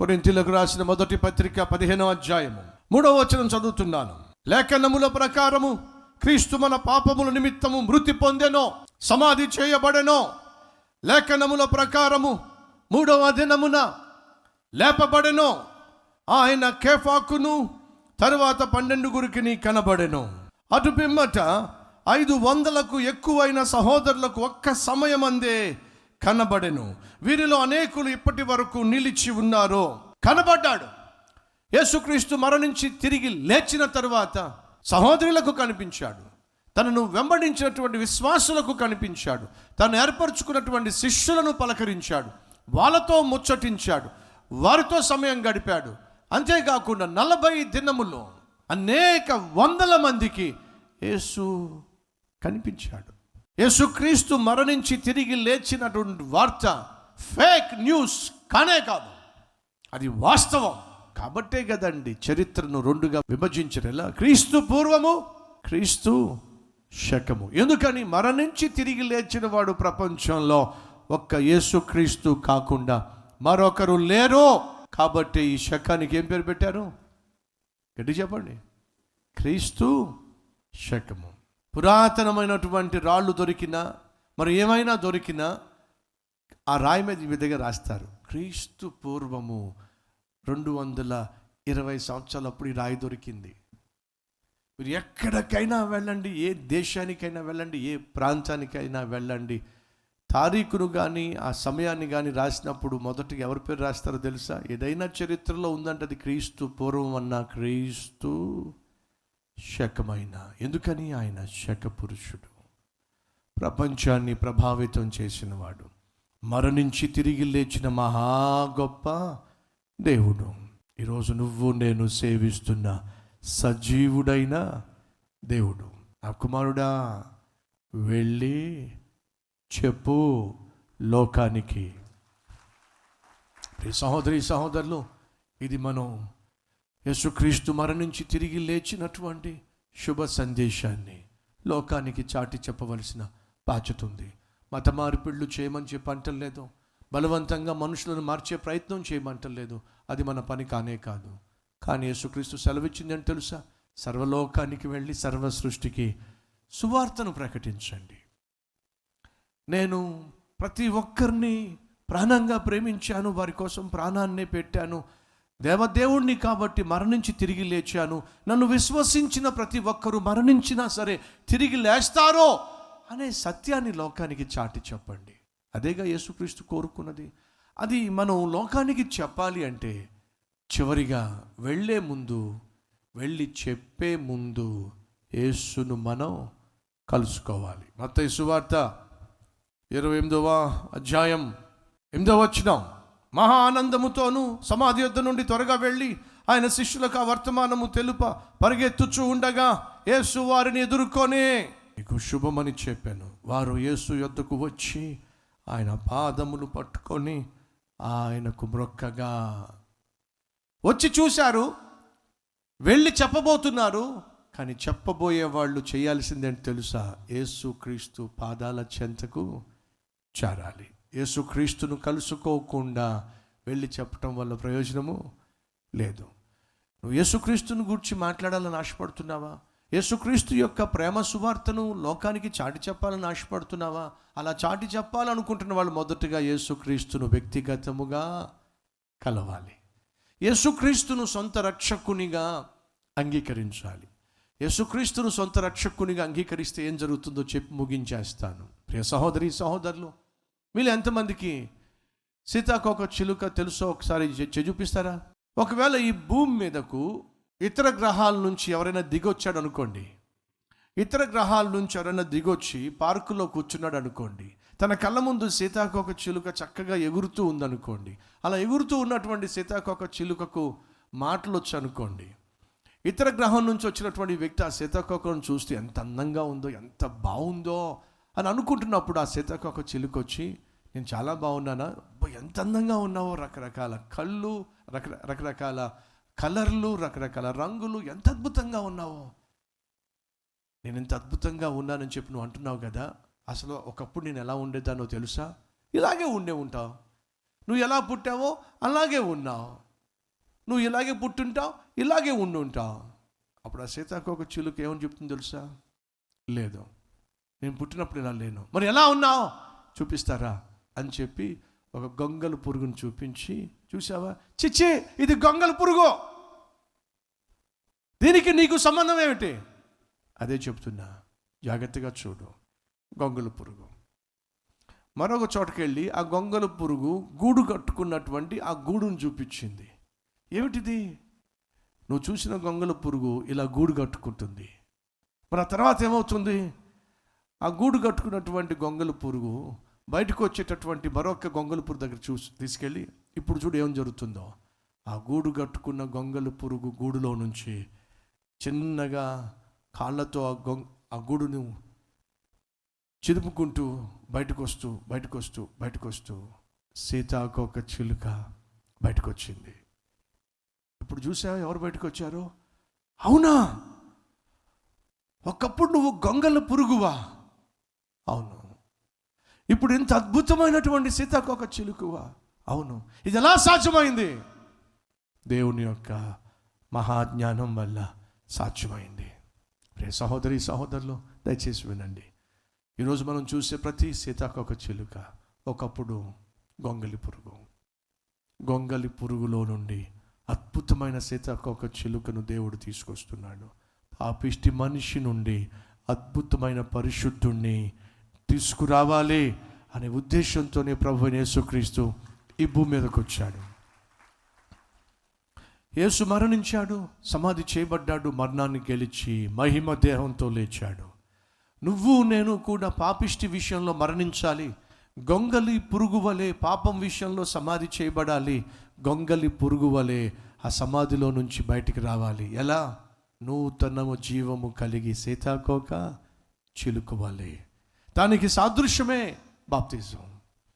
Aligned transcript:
కొరింతీలకు 0.00 0.50
రాసిన 0.50 0.82
మొదటి 0.82 1.16
పత్రిక 1.16 1.62
పదిహేనో 1.62 2.10
అధ్యాయము. 2.10 2.62
మూడవ 2.92 3.18
వచనం 3.18 3.46
చదువుతున్నాను. 3.46 4.16
లేఖనముల 4.48 5.06
ప్రకారము 5.06 5.88
క్రీస్తు 6.22 6.56
మన 6.56 6.76
పాపముల 6.76 7.30
నిమిత్తము 7.30 7.80
మృతి 7.80 8.12
పొందెనో 8.12 8.72
సమాధి 9.00 9.42
చేయబడెనో 9.42 10.30
లేఖనముల 11.04 11.64
ప్రకారము 11.64 12.40
మూడవ 12.92 13.30
దినమున 13.30 13.92
లేపబడెనో 14.74 15.62
ఆయన 16.30 16.70
కేఫాకును 16.70 17.70
తరువాత 18.20 18.62
పన్నెండుగురికి 18.62 19.56
కనబడెను. 19.56 20.38
అటు 20.72 20.90
పిమ్మట 20.90 21.38
ఐదు 22.08 22.32
వందలకు 22.32 23.00
ఎక్కువైన 23.00 23.62
సహోదరులకు 23.62 24.40
ఒక్క 24.40 24.72
సమయమందే 24.72 25.76
కనబడెను. 26.26 27.09
వీరిలో 27.22 27.62
అనేకులు 27.62 28.08
ఇప్పటి 28.08 28.42
వరకు 28.42 28.78
నిలిచి 28.78 29.30
ఉన్నారు. 29.30 30.00
కనబడ్డాడు. 30.24 30.84
యేసుక్రీస్తు 31.76 32.34
మరణించి 32.34 32.88
తిరిగి 32.88 33.28
లేచిన 33.28 33.84
తరువాత 33.84 34.54
సహోదరులకు 34.84 35.52
కనిపించాడు. 35.52 36.30
తనను 36.76 37.02
వెంబడించినటువంటి 37.02 37.98
విశ్వాసులకు 37.98 38.72
కనిపించాడు. 38.72 39.46
తను 39.80 39.96
ఏర్పరచుకున్నటువంటి 39.96 40.90
శిష్యులను 40.90 41.52
పలకరించాడు. 41.52 42.30
వాళ్ళతో 42.68 43.22
ముచ్చటించాడు. 43.22 44.08
వారితో 44.52 45.02
సమయం 45.02 45.50
గడిపాడు. 45.50 45.96
అంతేకాకుండా 46.32 47.06
నలభై 47.06 47.64
దినములో 47.64 48.30
అనేక 48.70 49.32
వందల 49.32 49.96
మందికి 49.96 50.54
యేసు 51.02 51.80
కనిపించాడు. 52.42 53.38
యేసుక్రీస్తు 53.60 54.34
మరణించి 54.34 54.96
తిరిగి 54.96 55.34
లేచినటువంటి 55.36 56.22
వార్త 56.22 56.86
ఫేక్ 57.20 57.80
న్యూస్ 57.80 58.32
కానే 58.52 58.80
కాదు. 58.80 59.10
అది 59.94 60.08
వాస్తవం. 60.08 60.74
కాబట్టే 61.16 61.64
కదండి 61.64 62.16
చరిత్రను 62.30 62.80
రెండుగా 62.80 63.22
విభజించరేలా? 63.30 64.08
క్రీస్తు 64.08 64.60
పూర్వము 64.60 65.26
క్రీస్తు 65.66 66.38
శకము. 66.92 67.50
ఎందుకని 67.52 68.04
మరణించి 68.04 68.68
తిరిగి 68.68 69.02
లేచిన 69.02 69.46
వాడు 69.46 69.72
ప్రపంచంలో 69.72 70.74
ఒక్క 71.10 71.34
యేసుక్రీస్తు 71.34 72.42
కాకుండా 72.44 73.16
మరొకరు 73.42 73.96
లేరు. 73.96 74.60
కాబట్టి 74.94 75.42
ఈ 75.42 75.58
శకానికి 75.58 76.16
ఏం 76.16 76.24
పేరు 76.24 76.42
పెట్టారు? 76.42 76.92
గట్టి 78.00 78.12
చెప్పండి. 78.12 78.56
క్రీస్తు 79.36 80.14
శకము. 80.90 81.30
పురాతనమైనటువంటి 81.76 82.98
రాళ్ళు 82.98 83.32
దొరికినా 83.32 83.94
మరి 84.38 84.54
ఏమైనా 84.54 84.94
దొరికినా 84.94 85.58
ఆ 86.70 86.76
రాయి 86.76 87.02
మీద 87.02 87.22
ఈ 87.22 87.26
విధంగా 87.26 87.56
రాస్తారు. 87.56 88.08
క్రీస్తు 88.30 88.92
పూర్వము 89.04 89.74
రెండు 90.48 90.70
వందల 90.70 91.26
ఇరవై 91.68 91.98
సంవత్సరాలప్పుడు 91.98 92.68
ఈ 92.68 92.72
రాయి 92.72 92.96
దొరికింది. 92.96 93.56
మీరు 94.80 94.88
ఎక్కడికైనా 94.88 95.84
వెళ్ళండి 95.84 96.30
ఏ 96.30 96.54
దేశానికైనా 96.54 97.40
వెళ్ళండి 97.40 97.78
ఏ 97.78 97.96
ప్రాంతానికైనా 97.96 99.00
వెళ్ళండి. 99.00 99.62
తారీఖును 100.30 100.86
కానీ 100.88 101.34
ఆ 101.34 101.52
సమయాన్ని 101.52 102.06
కానీ 102.06 102.30
రాసినప్పుడు 102.30 102.96
మొదటిగా 102.96 103.40
ఎవరి 103.40 103.60
పేరు 103.60 103.82
రాస్తారో 103.82 104.18
తెలుసా? 104.18 104.62
ఏదైనా 104.70 105.08
చరిత్రలో 105.22 105.70
ఉందంటే 105.70 106.04
అది 106.04 106.14
క్రీస్తు 106.14 106.64
పూర్వం 106.64 107.14
అన్న 107.14 107.42
క్రీస్తు 107.42 108.74
శకమైన. 109.58 110.52
ఎందుకని? 110.60 111.12
ఆయన 111.12 111.46
శక 111.46 111.86
పురుషుడు 111.86 112.48
ప్రపంచాన్ని 113.60 114.34
ప్రభావితం 114.34 115.10
చేసినవాడు. 115.20 115.99
మరణించి 116.44 117.08
తిరిగి 117.08 117.44
లేచిన 117.44 117.88
మహా 117.88 118.64
గొప్ప 118.80 119.10
దేవుడు. 120.00 120.54
ఈరోజు 121.00 121.32
నువ్వు 121.32 121.72
నేను 121.72 122.06
సేవిస్తున్న 122.06 123.02
సజీవుడైన 123.42 124.82
దేవుడు. 125.44 125.90
నా 126.24 126.30
కుమారుడా 126.30 127.24
వెళ్ళి 127.94 128.92
చెప్పు 129.80 130.54
లోకానికి. 131.02 131.94
సహోదరి 133.90 134.42
సహోదరులు 134.42 135.04
ఇది 135.62 135.76
మనం 135.76 136.28
యేసుక్రీస్తు 137.06 137.72
మరణించి 137.72 138.24
తిరిగి 138.24 138.58
లేచినటువంటి 138.58 139.60
శుభ 139.96 140.24
సందేశాన్ని 140.24 141.24
లోకానికి 141.66 142.24
చాటి 142.36 142.56
చెప్పవలసిన 142.56 143.28
బాధ్యత 143.68 144.04
ఉంది. 144.04 144.32
మత 144.72 144.88
మార్పిళ్ళు 144.88 145.48
చేయమని 145.60 145.84
చెప్పి 145.84 146.10
అంటలేదు 146.10 146.68
బలవంతంగా 147.12 147.72
మనుషులను 147.72 148.20
మార్చే 148.20 148.56
ప్రయత్నం 148.56 149.04
చేయమంటలేదు 149.12 149.80
అది 150.10 150.22
మన 150.22 150.40
పని 150.40 150.64
కానే 150.64 150.96
కాదు. 150.96 151.36
కానీ 151.82 152.06
యేసుక్రీస్తు 152.06 152.56
సెలవిచ్చిందని 152.56 153.22
తెలుసా? 153.22 153.62
సర్వలోకానికి 153.96 154.88
వెళ్ళి 154.88 155.14
సర్వ 155.14 155.50
సృష్టికి 155.50 156.16
సువార్తను 156.72 157.32
ప్రకటించండి. 157.32 158.18
నేను 159.68 160.24
ప్రతి 160.60 160.88
ఒక్కరిని 160.88 161.76
ప్రాణంగా 162.10 162.56
ప్రేమించాను 162.56 163.30
వారి 163.30 163.52
కోసం 163.52 163.86
ప్రాణాన్నే 163.86 164.44
పెట్టాను. 164.44 165.04
దేవదేవుణ్ణి 165.62 166.34
కాబట్టి 166.34 166.82
మరణించి 166.82 167.32
తిరిగి 167.32 167.64
లేచాను. 167.64 168.22
నన్ను 168.48 168.66
విశ్వసించిన 168.66 169.48
ప్రతి 169.48 169.78
ఒక్కరూ 169.78 170.18
మరణించినా 170.18 170.88
సరే 170.88 171.20
తిరిగి 171.48 171.76
లేస్తారో 171.76 172.66
అనే 173.10 173.30
సత్యాన్ని 173.30 173.92
లోకానికి 173.92 174.46
చాటి 174.58 174.80
చెప్పండి. 174.92 175.32
అదేగా 175.74 176.04
యేసుక్రీస్తు 176.04 176.62
కోరుకున్నది. 176.62 177.32
అది 177.78 178.08
మనం 178.08 178.52
లోకానికి 178.52 179.02
చెప్పాలి 179.02 179.64
అంటే 179.64 180.08
చివరిగా 180.76 181.44
వెళ్ళే 181.58 182.00
ముందు 182.00 182.60
వెళ్ళి 183.16 183.54
చెప్పే 183.68 184.16
ముందు 184.16 184.92
యేసును 185.34 185.94
మనం 185.94 186.48
కలుసుకోవాలి. 187.08 187.84
మత 187.98 188.26
సువార్త 188.26 188.98
ఇరవై 189.92 190.16
ఎనిమిదవ 190.16 190.48
అధ్యాయం 190.92 191.54
ఎనిమిదవ 192.14 192.42
వచ్చినాం 192.42 192.86
మహా 193.34 193.54
ఆనందముతోనూ 193.54 194.58
సమాధి 194.62 195.02
యుద్ధ 195.02 195.18
నుండి 195.18 195.42
త్వరగా 195.44 195.74
వెళ్ళి 195.74 196.16
ఆయన 196.48 196.66
శిష్యులకు 196.66 197.18
ఆ 197.18 197.22
వర్తమానము 197.22 197.86
తెలుప 197.86 198.24
పరిగెత్తుచూ 198.64 199.24
ఉండగా 199.24 199.88
యేసు 200.08 200.38
వారిని 200.38 200.80
ఎదుర్కొనే 200.80 201.74
నీకు 202.00 202.18
శుభమని 202.18 202.74
చెప్పాను. 202.88 203.36
వారు 203.46 203.78
యేసు 203.78 204.12
యొద్దకు 204.12 204.56
వచ్చి 204.56 205.18
ఆయన 205.68 205.94
పాదములు 205.94 206.66
పట్టుకొని 206.66 207.46
ఆయనకు 208.00 208.66
మ్రొక్కగా 208.66 209.66
వచ్చి 210.84 211.12
చూశారు. 211.20 211.74
వెళ్ళి 212.80 213.10
చెప్పబోతున్నారు. 213.22 214.22
కానీ 214.54 214.72
చెప్పబోయే 214.72 215.44
వాళ్ళు 215.44 215.82
చేయాల్సిందేంటి 215.96 216.62
తెలుసా? 216.62 217.16
యేసు 217.30 217.74
క్రీస్తు 217.82 218.30
పాదాల 218.40 218.84
చెంతకు 219.02 219.62
చేరాలి. 220.44 220.90
యేసుక్రీస్తును 221.14 221.96
కలుసుకోకుండా 221.96 223.30
వెళ్ళి 223.66 223.88
చెప్పటం 224.00 224.36
వల్ల 224.36 224.54
ప్రయోజనము 224.54 225.32
లేదు. 225.94 226.22
నువ్వు 227.04 227.12
యేసుక్రీస్తుని 227.12 227.80
గురించి 227.80 228.14
మాట్లాడాలని 228.14 228.76
ఆశపడుతున్నావా? 228.76 229.58
యేసుక్రీస్తు 229.94 230.54
యొక్క 230.54 230.82
ప్రేమ 230.82 231.20
సువార్తను 231.20 232.02
లోకానికి 232.02 232.52
చాటి 232.60 232.80
చెప్పాలని 232.88 233.26
ఆశపడుతున్నావా? 233.26 234.10
అలా 234.36 234.56
చాటి 234.64 234.86
చెప్పాలనుకుంటున్న 234.86 235.72
వాళ్ళు 235.72 235.92
మొదటగా 235.92 236.38
యేసుక్రీస్తును 236.38 237.26
వ్యక్తిగతముగా 237.26 238.50
కలవాలి. 239.22 239.72
యేసుక్రీస్తును 240.42 241.24
సొంత 241.24 241.58
రక్షకునిగా 241.58 242.68
అంగీకరించాలి. 243.18 244.08
యేసుక్రీస్తును 244.62 245.28
సొంత 245.28 245.58
రక్షకునిగా 245.58 246.24
అంగీకరిస్తే 246.24 246.86
ఏం 246.86 246.96
జరుగుతుందో 246.96 247.42
చెప్పి 247.42 247.74
ముగించేస్తాను. 247.74 248.68
ప్రియ 248.88 249.02
సహోదరి 249.02 249.50
సహోదరులు 249.50 250.12
వీళ్ళు 250.76 250.92
ఎంతమందికి 250.92 251.70
సీతాకోక 252.46 253.00
చిలుక 253.00 253.46
తెలుసో 253.46 253.90
ఒకసారి 253.90 254.24
చూపిస్తారా? 254.24 255.20
ఒకవేళ 255.58 255.96
ఈ 255.96 256.10
భూమి 256.10 256.58
మీదకు 256.58 257.24
ఇతర 257.60 257.88
గ్రహాల 257.88 258.36
నుంచి 258.36 258.72
ఎవరైనా 258.72 259.00
దిగొచ్చాడు 259.00 259.58
అనుకోండి. 259.58 260.10
ఇతర 260.98 261.24
గ్రహాల 261.24 261.68
నుంచి 261.68 261.98
ఎవరైనా 261.98 262.22
దిగొచ్చి 262.22 262.90
పార్కులో 262.90 263.46
కూర్చున్నాడు 263.46 263.96
అనుకోండి. 263.96 264.54
తన 264.80 264.94
కళ్ళ 264.94 265.18
ముందు 265.18 265.48
సీతాకోక 265.48 266.10
చిలుక 266.10 266.46
చక్కగా 266.46 266.96
ఎగురుతూ 266.96 267.44
ఉందనుకోండి. 267.44 268.18
అలా 268.44 268.56
ఎగురుతూ 268.56 268.96
ఉన్నటువంటి 268.96 269.48
సీతాకోక 269.48 270.02
చిలుకకు 270.02 270.76
మాటలు 271.14 271.58
వచ్చు 271.58 271.78
అనుకోండి. 271.78 272.34
ఇతర 273.06 273.28
గ్రహం 273.28 273.66
నుంచి 273.66 273.86
వచ్చినటువంటి 273.86 274.36
వ్యక్తి 274.36 274.62
ఆ 274.62 274.68
సీతాకోకను 274.68 275.42
చూస్తే 275.50 275.74
ఎంత 275.74 276.00
అందంగా 276.00 276.42
ఉందో 276.42 276.68
ఎంత 276.68 277.06
బాగుందో 277.06 277.98
అని 278.38 278.48
అనుకుంటున్నప్పుడు 278.48 279.20
ఆ 279.20 279.24
సీతాకోక 279.24 279.80
చిలుక 279.80 280.18
వచ్చి 280.18 280.58
నేను 280.96 281.06
చాలా 281.14 281.34
బాగున్నానా? 281.34 281.94
ఎంత 282.34 282.60
అందంగా 282.60 282.96
ఉన్నావో? 282.96 283.34
రకరకాల 283.34 284.00
కళ్ళు 284.12 284.64
రక 284.90 285.08
రకరకాల 285.08 285.90
కలర్లు 286.38 286.94
రకరకాల 286.94 287.50
రంగులు 287.50 287.98
ఎంత 287.98 288.28
అద్భుతంగా 288.28 288.80
ఉన్నావో. 288.80 289.30
నేను 290.84 290.96
ఇంత 290.96 291.14
అద్భుతంగా 291.14 291.68
ఉన్నానని 291.68 292.08
చెప్పి 292.08 292.32
నువ్వు 292.32 292.46
అంటున్నావు 292.46 292.78
కదా 292.78 293.14
అసలు 293.48 293.74
ఒకప్పుడు 293.74 294.24
నేను 294.24 294.38
ఎలా 294.38 294.54
ఉండేదానో 294.54 295.06
తెలుసా? 295.06 295.54
ఇలాగే 295.94 296.24
ఉండే 296.24 296.52
ఉంటావు. 296.52 296.88
నువ్వు 297.68 297.84
ఎలా 297.84 298.00
పుట్టావో 298.00 298.58
అలాగే 298.82 299.18
ఉన్నావు. 299.18 299.72
నువ్వు 300.70 300.78
ఇలాగే 300.78 301.12
పుట్టుంటావు 301.12 302.00
ఇలాగే 302.00 302.30
ఉండుంటావు 302.30 303.02
అప్పుడు 303.66 303.82
ఆ 303.82 303.86
సీతాకోక 303.86 304.40
చిలుక 304.40 304.80
ఏమని 304.80 305.00
చెప్తుంది 305.00 305.32
తెలుసా? 305.32 305.76
లేదు. 306.50 306.84
నేను 307.62 307.76
పుట్టినప్పుడు 307.76 308.20
ఇలా 308.20 308.32
లేను. 308.32 308.66
మరి 308.74 308.86
ఎలా 308.86 309.06
ఉన్నావు? 309.06 309.46
చూపిస్తారా? 310.02 310.62
అని 310.98 311.10
చెప్పి 311.20 311.62
ఒక 311.94 312.22
గొంగల 312.22 312.54
పురుగును 312.54 312.94
చూపించి 313.04 313.70
చూసావా 313.96 314.36
చిచ్చి 314.64 315.06
ఇది 315.18 315.34
గొంగల 315.34 315.72
పురుగు. 315.72 316.18
దీనికి 318.22 318.52
నీకు 318.52 318.76
సంబంధం 318.76 319.20
ఏమిటి? 319.20 319.62
అదే 320.40 320.56
చెప్తున్నా. 320.56 321.22
జాగ్రత్తగా 321.64 322.12
చూడు. 322.26 322.46
గొంగల 323.22 323.48
పురుగు. 323.48 323.88
మరొక 325.16 325.56
చోటకెళ్ళి 325.56 326.10
ఆ 326.10 326.20
గొంగల 326.20 326.66
పురుగు 326.66 327.28
గూడు 327.44 327.72
కట్టుకున్నటువంటి 327.72 328.60
ఆ 328.60 328.72
గూడును 328.72 329.16
చూపించింది. 329.16 329.90
ఏమిటిది? 330.52 331.18
నువ్వు 332.10 332.32
చూసిన 332.32 332.56
గొంగల 332.56 332.92
పురుగు 332.92 333.46
ఇలా 333.48 333.64
గూడు 333.64 333.92
కట్టుకుంటుంది. 333.92 334.68
మరి 335.52 335.60
ఆ 335.60 335.64
తర్వాత 335.64 336.02
ఏమవుతుంది? 336.02 336.74
ఆ 337.62 337.66
గూడు 337.66 337.98
కట్టుకున్నటువంటి 337.98 338.74
గొంగల 338.74 339.10
పురుగు 339.10 339.76
బయటకు 340.08 340.44
వచ్చేటటువంటి 340.44 341.08
మరొక 341.08 341.46
గొంగల 341.46 341.80
పురుగు 341.80 342.00
దగ్గర 342.00 342.18
చూసి 342.30 342.50
తీసుకెళ్ళి 342.60 343.08
ఇప్పుడు 343.36 343.58
చూడు 343.58 343.76
ఏం 343.76 343.92
జరుగుతుందో? 343.92 344.52
ఆ 345.06 345.14
గూడు 345.14 345.50
కట్టుకున్న 345.50 346.04
గొంగల 346.04 346.48
పురుగు 346.48 346.90
గూడులో 347.02 347.34
నుంచి 347.34 347.86
చిన్నగా 348.60 349.58
కాళ్ళతో 349.94 350.40
ఆ 350.48 350.62
గొంగ 350.68 350.84
ఆ 351.12 351.16
గూడును 351.16 351.82
చిదుపుకుంటూ 353.22 353.84
బయటకు 354.30 354.62
వస్తూ 354.62 355.00
బయటకు 355.08 355.38
వస్తూ 355.38 355.68
బయటకు 355.80 356.08
వస్తూ 356.08 356.48
సీతాకోక 356.96 357.78
చిలుక 357.78 358.26
బయటకు 359.02 359.30
వచ్చింది 359.30 359.74
ఇప్పుడు 361.00 361.20
చూసావా 361.20 361.58
ఎవరు 361.58 361.78
బయటకు 361.78 362.06
వచ్చారు 362.06 362.50
అవునా? 363.20 363.80
ఒకప్పుడు 365.46 365.92
నువ్వు 365.92 366.20
గొంగల 366.26 366.58
పురుగువా? 366.58 367.12
అవును. 368.28 368.76
ఇప్పుడు 369.68 369.92
ఇంత 369.92 370.12
అద్భుతమైనటువంటి 370.12 371.10
సీతాకోక 371.10 371.80
చిలుకువా? 371.80 372.34
అవును. 372.70 373.02
ఇది 373.26 373.36
ఎలా 373.36 373.56
సాధ్యమైంది? 373.56 374.40
దేవుని 375.48 375.82
యొక్క 375.82 376.34
మహాజ్ఞానం 376.92 377.76
వల్ల 377.76 378.08
సాధ్యమైంది. 378.48 379.32
రే 379.98 380.10
సహోదరి 380.10 380.60
సహోదరులు 380.60 381.20
దయచేసి 381.46 381.88
వినండి. 381.88 382.22
ఈరోజు 383.00 383.24
మనం 383.24 383.46
చూసే 383.54 383.76
ప్రతి 383.76 384.14
సీతాకోక 384.14 384.72
చిలుక 384.72 385.24
ఒకప్పుడు 385.66 386.32
గొంగలి 386.86 387.16
పురుగు. 387.16 387.56
గొంగలి 388.70 389.08
పురుగులో 389.08 389.64
నుండి 389.64 390.06
అద్భుతమైన 390.50 391.18
సీతాకోక 391.18 391.84
చిలుకను 391.84 392.42
దేవుడు 392.42 392.76
తీసుకొస్తున్నాడు. 392.76 393.68
పాపిష్టి 394.20 394.70
మనిషి 394.70 395.20
నుండి 395.20 395.68
అద్భుతమైన 396.10 396.80
పరిశుద్ధుణ్ణి 396.80 397.92
తీసుకురావాలి 398.50 399.56
అనే 399.94 400.08
ఉద్దేశంతోనే 400.08 400.94
ప్రభు 400.94 401.24
అయిన 401.24 401.36
యేసుక్రీస్తు 401.36 402.12
ఈ 402.60 402.66
భూమి 402.66 402.90
మీదకి 402.90 403.20
వచ్చాడు. 403.20 403.70
యేసు 406.00 406.24
మరణించాడు 406.24 407.08
సమాధి 407.24 407.64
చేయబడ్డాడు 407.76 408.30
మరణాన్ని 408.30 408.78
గెలిచి 408.78 409.48
మహిమ 409.48 409.94
దేహంతో 409.94 410.48
లేచాడు. 410.48 411.10
నువ్వు 411.84 412.22
నేను 412.22 412.56
కూడా 412.56 412.88
పాపిష్టి 412.88 413.46
విషయంలో 413.46 413.92
మరణించాలి 413.92 414.74
గొంగలి 415.20 415.78
పురుగు 415.78 416.18
వలె 416.18 416.52
పాపం 416.52 416.98
విషయంలో 416.98 417.44
సమాధి 417.44 417.88
చేయబడాలి 418.02 418.64
గొంగలి 419.08 419.48
పురుగు 419.48 419.86
వలె 419.86 420.30
ఆ 420.64 420.68
సమాధిలో 420.68 421.30
నుంచి 421.30 421.62
బయటికి 421.62 422.00
రావాలి. 422.00 422.54
ఎలా? 422.54 422.96
నూతనము 423.42 424.16
జీవము 424.16 424.74
కలిగి 424.78 425.14
సీతాకోక 425.14 426.14
చిలుకు 426.78 427.28
దానికి 428.18 428.48
సాదృశ్యమే 428.48 429.36
బాప్తిజం. 429.70 430.29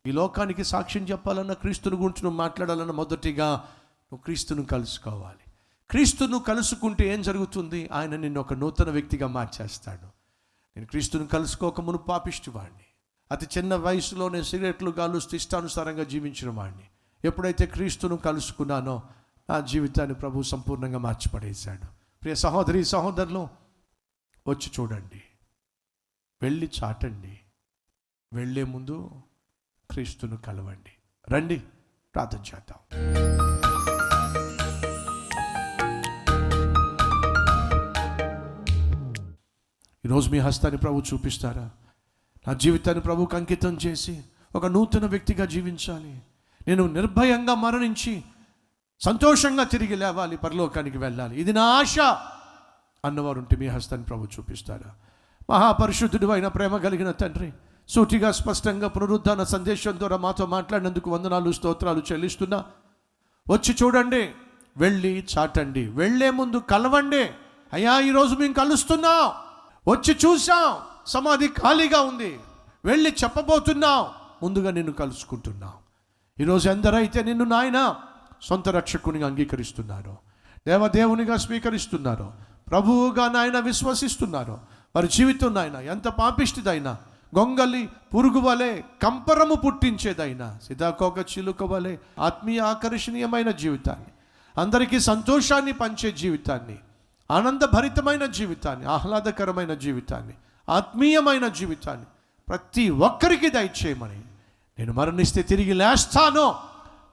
ఈ 0.06 0.12
లోకానికి 0.12 0.64
సాక్ష్యం 0.64 1.04
చెప్పాలన్న 1.04 1.52
క్రీస్తుని 1.52 1.96
గురించి 1.96 2.22
నువ్వు 2.22 2.38
మాట్లాడాలన్న 2.38 2.90
మొదటిగా 2.90 3.48
నువ్వు 3.48 4.16
క్రీస్తును 4.16 4.64
కలుసుకోవాలి. 4.64 5.52
క్రీస్తును 5.90 6.38
కలుసుకుంటే 6.38 7.14
ఏం 7.14 7.22
జరుగుతుంది? 7.22 7.88
ఆయన 7.92 8.16
నిన్ను 8.16 8.40
ఒక 8.40 8.52
నూతన 8.52 8.90
వ్యక్తిగా 8.90 9.26
మార్చేస్తాడు. 9.26 10.06
నేను 10.76 10.86
క్రీస్తుని 10.86 11.26
కలుసుకోక 11.26 11.80
మును 11.80 11.98
పాపిష్టివాడిని 11.98 12.84
అతి 13.32 13.46
చిన్న 13.58 13.74
వయసులోనే 13.74 14.42
సిగరెట్లు 14.42 14.90
గాలుస్తూ 14.90 15.36
ఇష్టానుసారంగా 15.36 16.04
జీవించిన 16.04 16.50
వాడిని 16.50 16.84
ఎప్పుడైతే 17.24 17.66
క్రీస్తును 17.66 18.16
కలుసుకున్నానో 18.16 19.02
నా 19.50 19.60
జీవితాన్ని 19.60 20.14
ప్రభు 20.14 20.42
సంపూర్ణంగా 20.42 20.98
మార్చిపడేశాడు. 20.98 21.86
ప్రియ 22.22 22.34
సహోదరి 22.34 22.84
సహోదరులు 22.84 23.48
వచ్చి 24.48 24.70
చూడండి. 24.80 25.22
వెళ్ళి 26.42 26.70
చాటండి. 26.84 27.40
వెళ్ళే 28.32 28.64
ముందు 28.64 29.10
క్రీస్తును 29.94 30.36
కలవండి. 30.36 30.90
రండి 31.30 31.62
ప్రార్థన 32.14 32.38
చేద్దాం. 32.38 32.78
ఈరోజు 40.04 40.30
మీ 40.30 40.38
హస్తాన్ని 40.38 40.80
ప్రభు 40.80 41.02
చూపిస్తారా? 41.14 41.70
నా 42.48 42.52
జీవితాన్ని 42.52 43.02
ప్రభుకు 43.02 43.36
అంకితం 43.36 43.78
చేసి 43.86 44.24
ఒక 44.54 44.66
నూతన 44.66 45.06
వ్యక్తిగా 45.06 45.44
జీవించాలి. 45.44 46.22
నేను 46.68 46.86
నిర్భయంగా 46.86 47.54
మరణించి 47.54 48.24
సంతోషంగా 49.00 49.64
తిరిగి 49.64 49.96
లేవాలి 49.96 50.36
పరలోకానికి 50.36 50.98
వెళ్ళాలి. 50.98 51.40
ఇది 51.40 51.52
నా 51.52 51.62
ఆశ 51.62 51.98
అన్నవారుంటే 53.04 53.56
మీ 53.56 53.66
హస్తాన్ని 53.66 54.06
ప్రభు 54.06 54.24
చూపిస్తారా? 54.24 54.94
మహాపరిశుద్ధుడు 55.50 56.26
అయిన 56.26 56.48
ప్రేమ 56.48 56.76
కలిగిన 56.76 57.10
తండ్రి 57.10 57.52
సూటిగా 57.88 58.32
స్పష్టంగా 58.32 58.88
పునరుద్ధాన 58.88 59.44
సందేశం 59.44 59.98
ద్వారా 59.98 60.16
మాతో 60.16 60.46
మాట్లాడినందుకు 60.46 61.10
వందనాలు 61.10 61.52
స్తోత్రాలు 61.52 62.02
చెల్లిస్తున్నా. 62.12 62.64
వచ్చి 63.50 63.76
చూడండి 63.82 64.30
వెళ్ళి 64.76 65.26
చాటండి. 65.38 65.88
వెళ్ళే 65.88 66.30
ముందు 66.30 66.56
కలవండి. 66.56 67.30
అయ్యా 67.72 68.00
ఈరోజు 68.00 68.34
మేము 68.34 68.54
కలుస్తున్నాం. 68.54 69.30
వచ్చి 69.92 70.18
చూసాం 70.26 70.76
సమాధి 71.06 71.48
ఖాళీగా 71.48 72.00
ఉంది. 72.00 72.40
వెళ్ళి 72.84 73.10
చెప్పబోతున్నాం. 73.24 74.06
ముందుగా 74.42 74.70
నిన్ను 74.70 74.92
కలుసుకుంటున్నాం. 74.92 75.72
ఈరోజు 76.40 76.70
ఎందరైతే 76.70 77.22
నిన్ను 77.22 77.44
నాయన 77.44 77.94
సొంత 78.42 78.68
రక్షకునిగా 78.68 79.26
అంగీకరిస్తున్నారో 79.26 80.16
దేవదేవునిగా 80.66 81.36
స్వీకరిస్తున్నారో 81.36 82.32
ప్రభువుగా 82.70 83.28
నాయన 83.28 83.58
విశ్వసిస్తున్నారో 83.58 84.60
వారి 84.96 85.08
జీవితం 85.08 85.54
నాయన 85.54 85.76
ఎంత 85.76 86.08
పాపిష్టిదైనా 86.08 86.96
గొంగలి 87.38 87.88
పురుగు 88.14 88.40
వలె 88.40 88.82
కంపరము 89.02 89.54
పుట్టించేదైనా 89.54 90.58
సీతాకోక 90.68 91.18
చిలుక 91.18 91.62
వలె 91.62 91.96
ఆత్మీయ 92.18 92.60
ఆకర్షణీయమైన 92.60 93.50
జీవితాన్ని 93.50 94.10
అందరికీ 94.58 95.00
సంతోషాన్ని 95.00 95.72
పంచే 95.72 96.10
జీవితాన్ని 96.12 96.76
ఆనందభరితమైన 97.30 98.26
జీవితాన్ని 98.26 98.86
ఆహ్లాదకరమైన 98.86 99.74
జీవితాన్ని 99.74 100.34
ఆత్మీయమైన 100.68 101.46
జీవితాన్ని 101.48 102.06
ప్రతి 102.48 102.90
ఒక్కరికి 102.90 103.48
దయచేయమని 103.48 104.20
నేను 104.78 104.92
మరణిస్తే 104.92 105.42
తిరిగి 105.42 105.72
లేస్తాను 105.72 106.54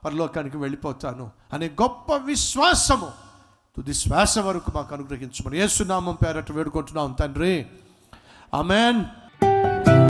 పరలోకానికి 0.05 0.57
వెళ్ళిపోతాను 0.57 1.31
అనే 1.53 1.67
గొప్ప 1.67 2.15
విశ్వాసము 2.15 3.11
తుది 3.77 3.93
శ్వాస 3.93 4.39
వరకు 4.39 4.71
మాకు 4.75 4.95
అనుగ్రహించమని 4.95 5.57
ఏసునామం 5.57 6.17
పేరట 6.25 6.51
వేడుకుంటున్నాం 6.51 7.13
తండ్రి. 7.13 7.65
అమెన్ 8.53 9.05